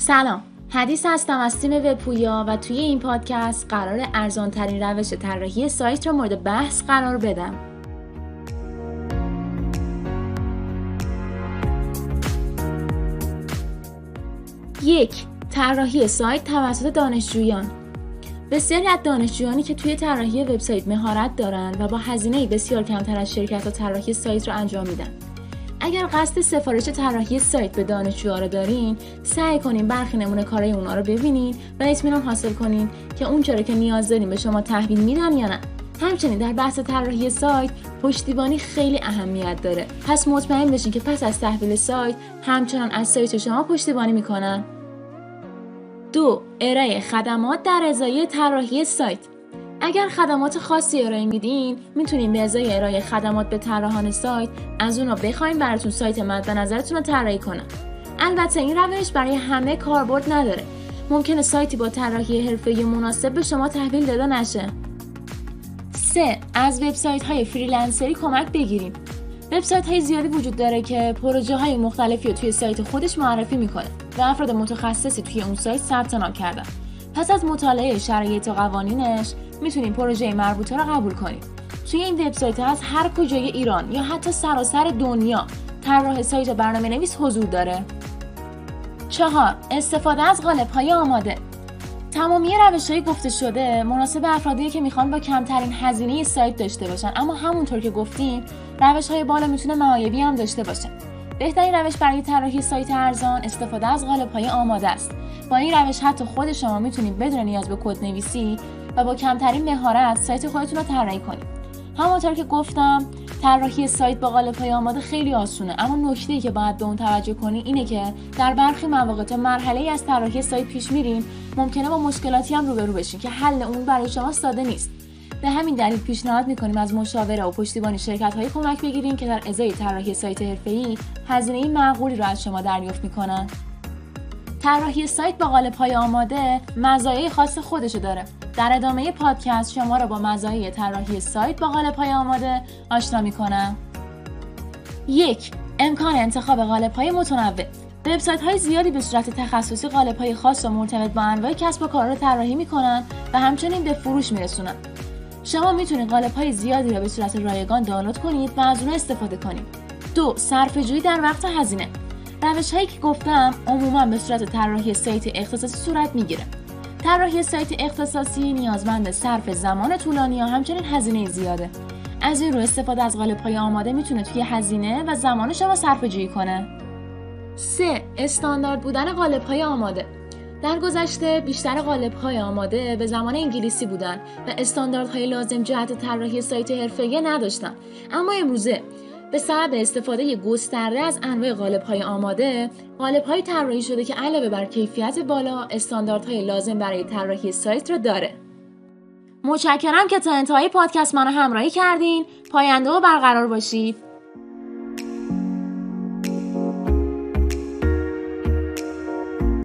سلام. 0.00 0.42
حدیث 0.68 1.06
هستم 1.06 1.38
از 1.40 1.60
تیم 1.60 1.72
وبپویا 1.72 2.44
و 2.48 2.56
توی 2.56 2.78
این 2.78 2.98
پادکست 2.98 3.66
قرار 3.68 4.08
ارزان 4.14 4.50
ترین 4.50 4.82
روش 4.82 5.12
طراحی 5.12 5.68
سایت 5.68 6.06
را 6.06 6.12
مورد 6.12 6.42
بحث 6.42 6.82
قرار 6.82 7.16
بدم. 7.16 7.54
یک 14.82 15.14
طراحی 15.50 16.08
سایت 16.08 16.44
توسط 16.44 16.92
دانشجویان. 16.92 17.70
بسیاری 18.50 18.86
از 18.86 18.98
دانشجویانی 19.04 19.62
که 19.62 19.74
توی 19.74 19.96
طراحی 19.96 20.44
وبسایت 20.44 20.88
مهارت 20.88 21.36
دارند 21.36 21.80
و 21.80 21.88
با 21.88 21.98
هزینه 21.98 22.46
بسیار 22.46 22.82
کمتر 22.82 23.18
از 23.18 23.34
شرکت 23.34 23.64
ها 23.64 23.70
طراحی 23.70 24.12
سایت 24.12 24.48
را 24.48 24.54
انجام 24.54 24.88
میدن. 24.88 25.29
اگر 25.80 26.08
قصد 26.12 26.40
سفارش 26.40 26.84
طراحی 26.84 27.38
سایت 27.38 27.76
به 27.76 27.84
دانشجوها 27.84 28.38
رو 28.38 28.48
دارین 28.48 28.96
سعی 29.22 29.58
کنین 29.58 29.88
برخی 29.88 30.16
نمونه 30.16 30.44
کارهای 30.44 30.72
اونا 30.72 30.94
رو 30.94 31.02
ببینین 31.02 31.54
و 31.80 31.84
اطمینان 31.84 32.22
حاصل 32.22 32.52
کنین 32.52 32.90
که 33.18 33.28
اون 33.28 33.42
چرا 33.42 33.62
که 33.62 33.74
نیاز 33.74 34.08
دارین 34.08 34.30
به 34.30 34.36
شما 34.36 34.60
تحویل 34.60 35.00
میدن 35.00 35.36
یا 35.36 35.48
نه. 35.48 35.60
همچنین 36.00 36.38
در 36.38 36.52
بحث 36.52 36.78
طراحی 36.78 37.30
سایت 37.30 37.70
پشتیبانی 38.02 38.58
خیلی 38.58 39.00
اهمیت 39.02 39.62
داره. 39.62 39.86
پس 40.06 40.28
مطمئن 40.28 40.70
بشین 40.70 40.92
که 40.92 41.00
پس 41.00 41.22
از 41.22 41.40
تحویل 41.40 41.76
سایت 41.76 42.14
همچنان 42.42 42.90
از 42.90 43.08
سایت 43.08 43.36
شما 43.36 43.62
پشتیبانی 43.62 44.12
می‌کنن. 44.12 44.64
دو 46.12 46.42
ارائه 46.60 47.00
خدمات 47.00 47.62
در 47.62 47.82
ازای 47.88 48.26
طراحی 48.26 48.84
سایت. 48.84 49.18
اگر 49.90 50.08
خدمات 50.08 50.58
خاصی 50.58 51.02
ارائه 51.02 51.26
میدین 51.26 51.78
می‌تونین 51.94 52.32
به 52.32 52.40
ازای 52.40 52.76
ارائه 52.76 53.00
خدمات 53.00 53.50
به 53.50 53.58
طراحان 53.58 54.10
سایت 54.10 54.48
از 54.78 54.98
اونا 54.98 55.14
بخواین 55.14 55.58
براتون 55.58 55.90
سایت 55.90 56.18
مد 56.18 56.50
نظرتون 56.50 56.96
رو 56.96 57.02
طراحی 57.02 57.38
کنن 57.38 57.64
البته 58.18 58.60
این 58.60 58.76
روش 58.76 59.10
برای 59.10 59.34
همه 59.34 59.76
کاربرد 59.76 60.32
نداره. 60.32 60.62
ممکنه 61.10 61.42
سایتی 61.42 61.76
با 61.76 61.88
طراحی 61.88 62.48
حرفه‌ای 62.48 62.84
مناسب 62.84 63.32
به 63.32 63.42
شما 63.42 63.68
تحویل 63.68 64.06
داده 64.06 64.26
نشه. 64.26 64.66
3. 65.92 66.38
از 66.54 66.82
وبسایت 66.82 67.22
های 67.22 67.44
فریلنسری 67.44 68.14
کمک 68.14 68.52
بگیریم. 68.52 68.92
وبسایت 69.52 69.86
های 69.86 70.00
زیادی 70.00 70.28
وجود 70.28 70.56
داره 70.56 70.82
که 70.82 71.14
پروژه 71.22 71.56
های 71.56 71.76
مختلفی 71.76 72.28
رو 72.28 72.34
توی 72.34 72.52
سایت 72.52 72.82
خودش 72.82 73.18
معرفی 73.18 73.56
می‌کنه 73.56 73.88
و 74.18 74.22
افراد 74.22 74.50
متخصصی 74.50 75.22
توی 75.22 75.42
اون 75.42 75.54
سایت 75.54 75.80
ثبت 75.80 76.14
نام 76.14 76.32
کردن. 76.32 76.64
پس 77.14 77.30
از 77.30 77.44
مطالعه 77.44 77.98
شرایط 77.98 78.48
و 78.48 78.52
قوانینش 78.52 79.34
می‌تونیم 79.62 79.92
پروژه 79.92 80.34
مربوطه 80.34 80.76
رو 80.76 80.84
قبول 80.84 81.14
کنیم. 81.14 81.40
توی 81.90 82.02
این 82.02 82.26
وبسایت 82.26 82.60
از 82.60 82.80
هر 82.82 83.08
کجای 83.08 83.44
ایران 83.44 83.92
یا 83.92 84.02
حتی 84.02 84.32
سراسر 84.32 84.84
دنیا 84.84 85.46
طراح 85.84 86.22
سایت 86.22 86.48
و 86.48 86.54
برنامه 86.54 86.88
نویس 86.88 87.16
حضور 87.20 87.44
داره. 87.44 87.84
چهار 89.08 89.54
استفاده 89.70 90.22
از 90.22 90.40
قالب 90.40 90.70
های 90.70 90.92
آماده. 90.92 91.34
تمامی 92.12 92.50
روش 92.68 92.90
های 92.90 93.02
گفته 93.02 93.28
شده 93.28 93.82
مناسب 93.82 94.20
افرادی 94.24 94.70
که 94.70 94.80
می‌خوان 94.80 95.10
با 95.10 95.18
کمترین 95.18 95.72
هزینه 95.72 96.22
سایت 96.22 96.56
داشته 96.56 96.88
باشن. 96.88 97.12
اما 97.16 97.34
همونطور 97.34 97.80
که 97.80 97.90
گفتیم 97.90 98.44
روش 98.80 99.10
های 99.10 99.24
بالا 99.24 99.46
می‌تونه 99.46 99.74
معایبی 99.74 100.20
هم 100.20 100.36
داشته 100.36 100.62
باشه. 100.62 100.90
بهترین 101.40 101.74
روش 101.74 101.96
برای 101.96 102.22
طراحی 102.22 102.62
سایت 102.62 102.90
ارزان 102.90 103.44
استفاده 103.44 103.86
از 103.86 104.06
قالب 104.06 104.32
های 104.32 104.48
آماده 104.48 104.88
است. 104.88 105.10
با 105.50 105.56
این 105.56 105.74
روش 105.74 106.00
حتی 106.00 106.24
خود 106.24 106.52
شما 106.52 106.78
می‌تونید 106.78 107.18
بدون 107.18 107.40
نیاز 107.40 107.68
به 107.68 107.76
کد 107.76 108.04
نویسی 108.04 108.56
و 108.96 109.04
با 109.04 109.14
کمترین 109.14 109.64
مهارت 109.64 110.16
سایت 110.22 110.48
خودتون 110.48 110.78
رو 110.78 110.82
طراحی 110.82 111.18
کنید. 111.18 111.42
همانطور 111.98 112.34
که 112.34 112.44
گفتم 112.44 113.06
طراحی 113.42 113.86
سایت 113.86 114.20
با 114.20 114.30
قالب 114.30 114.56
های 114.56 114.72
آماده 114.72 115.00
خیلی 115.00 115.34
آسونه 115.34 115.74
اما 115.78 116.10
نکته 116.10 116.40
که 116.40 116.50
باید 116.50 116.76
به 116.76 116.84
اون 116.84 116.96
توجه 116.96 117.34
کنید 117.34 117.66
اینه 117.66 117.84
که 117.84 118.02
در 118.38 118.54
برخی 118.54 118.86
مواقع 118.86 119.24
تا 119.24 119.36
مرحله 119.36 119.80
ای 119.80 119.88
از 119.88 120.06
طراحی 120.06 120.42
سایت 120.42 120.66
پیش 120.66 120.92
میریم 120.92 121.24
ممکنه 121.56 121.88
با 121.88 121.98
مشکلاتی 121.98 122.54
هم 122.54 122.66
روبرو 122.66 122.92
بشین 122.92 123.20
که 123.20 123.30
حل 123.30 123.62
اون 123.62 123.84
برای 123.84 124.08
شما 124.08 124.32
ساده 124.32 124.62
نیست. 124.62 124.90
به 125.42 125.50
همین 125.50 125.74
دلیل 125.74 125.98
پیشنهاد 125.98 126.46
می‌کنیم 126.46 126.76
از 126.76 126.94
مشاوره 126.94 127.44
و 127.44 127.50
پشتیبانی 127.50 127.98
شرکت 127.98 128.34
های 128.34 128.50
کمک 128.50 128.80
بگیریم 128.80 129.16
که 129.16 129.26
در 129.26 129.40
ازای 129.48 129.72
طراحی 129.72 130.14
سایت 130.14 130.42
حرفه‌ای 130.42 130.98
هزینه 131.28 131.68
معقولی 131.68 132.16
رو 132.16 132.24
از 132.24 132.42
شما 132.42 132.60
دریافت 132.60 133.04
می‌کنن. 133.04 133.46
طراحی 134.62 135.06
سایت 135.06 135.38
با 135.38 135.46
قالب 135.46 135.74
های 135.74 135.96
آماده 135.96 136.60
مزایای 136.76 137.28
خاص 137.28 137.58
خودشو 137.58 137.98
داره. 137.98 138.24
در 138.56 138.70
ادامه 138.74 139.12
پادکست 139.12 139.72
شما 139.72 139.96
را 139.96 140.06
با 140.06 140.18
مزایای 140.18 140.70
طراحی 140.70 141.20
سایت 141.20 141.60
با 141.60 141.68
قالب 141.68 141.94
های 141.94 142.12
آماده 142.12 142.62
آشنا 142.90 143.20
می‌کنم. 143.20 143.76
یک 145.08 145.50
امکان 145.78 146.16
انتخاب 146.16 146.58
قالب 146.58 146.92
های 146.92 147.10
متنوع. 147.10 147.64
وبسایت 148.06 148.42
های 148.42 148.58
زیادی 148.58 148.90
به 148.90 149.00
صورت 149.00 149.30
تخصصی 149.30 149.88
قالب 149.88 150.18
های 150.18 150.34
خاص 150.34 150.64
و 150.64 150.68
مرتبط 150.68 151.10
با 151.10 151.22
انواع 151.22 151.52
کسب 151.52 151.82
و 151.82 151.86
کار 151.86 152.08
رو 152.08 152.14
طراحی 152.14 152.54
می‌کنن 152.54 153.04
و 153.32 153.40
همچنین 153.40 153.84
به 153.84 153.92
فروش 153.92 154.32
میرسونن. 154.32 154.74
شما 155.44 155.72
می‌تونید 155.72 156.10
قالب 156.10 156.34
های 156.34 156.52
زیادی 156.52 156.90
را 156.90 157.00
به 157.00 157.08
صورت 157.08 157.36
رایگان 157.36 157.82
دانلود 157.82 158.18
کنید 158.18 158.50
و 158.56 158.60
از 158.60 158.82
اون 158.82 158.94
استفاده 158.94 159.36
کنید. 159.36 159.66
دو 160.14 160.34
صرفه 160.36 161.00
در 161.00 161.20
وقت 161.22 161.44
هزینه. 161.44 161.88
روش 162.42 162.74
هایی 162.74 162.86
که 162.86 163.00
گفتم 163.00 163.54
عموما 163.66 164.06
به 164.06 164.18
صورت 164.18 164.44
طراحی 164.44 164.94
سایت 164.94 165.24
اختصاصی 165.34 165.76
صورت 165.76 166.14
می‌گیره. 166.14 166.44
طراحی 167.04 167.42
سایت 167.42 167.68
اختصاصی 167.78 168.52
نیازمند 168.52 169.10
صرف 169.10 169.50
زمان 169.50 169.96
طولانی 169.96 170.36
یا 170.36 170.46
همچنین 170.46 170.84
هزینه 170.84 171.26
زیاده. 171.26 171.70
از 172.22 172.40
این 172.40 172.52
رو 172.52 172.58
استفاده 172.58 173.02
از 173.02 173.16
قالب 173.16 173.40
های 173.40 173.58
آماده 173.58 173.92
می‌تونه 173.92 174.22
توی 174.22 174.42
هزینه 174.42 175.02
و 175.06 175.14
زمان 175.14 175.52
شما 175.52 175.74
صرفه 175.74 176.08
جویی 176.08 176.28
کنه. 176.28 176.66
3. 177.56 178.02
استاندارد 178.16 178.80
بودن 178.80 179.12
قالب 179.12 179.44
های 179.44 179.62
آماده. 179.62 180.06
در 180.62 180.78
گذشته 180.78 181.40
بیشتر 181.46 181.80
قالب 181.80 182.14
های 182.14 182.38
آماده 182.38 182.96
به 182.96 183.06
زمان 183.06 183.36
انگلیسی 183.36 183.86
بودن 183.86 184.20
و 184.46 184.54
استانداردهای 184.58 185.26
لازم 185.26 185.62
جهت 185.62 185.92
طراحی 185.92 186.40
سایت 186.40 186.70
حرفه‌ای 186.70 187.20
نداشتن. 187.20 187.74
اما 188.12 188.32
امروزه 188.32 188.82
به 189.32 189.38
سبب 189.38 189.70
استفاده 189.72 190.36
گسترده 190.36 191.00
از 191.00 191.20
انواع 191.22 191.52
قالب 191.52 191.82
های 191.82 192.02
آماده 192.02 192.70
قالب 192.98 193.24
های 193.24 193.42
طراحی 193.42 193.82
شده 193.82 194.04
که 194.04 194.14
علاوه 194.14 194.48
بر 194.48 194.64
کیفیت 194.64 195.18
بالا 195.18 195.60
استانداردهای 195.70 196.44
لازم 196.44 196.78
برای 196.78 197.04
طراحی 197.04 197.52
سایت 197.52 197.90
را 197.90 197.96
داره. 197.96 198.34
متشکرم 199.44 200.08
که 200.10 200.18
تا 200.18 200.32
انتهای 200.32 200.68
پادکست 200.68 201.14
منو 201.14 201.30
همراهی 201.30 201.70
کردین. 201.70 202.26
پاینده 202.50 202.90
و 202.90 203.00
برقرار 203.00 203.46
باشید. 203.46 204.09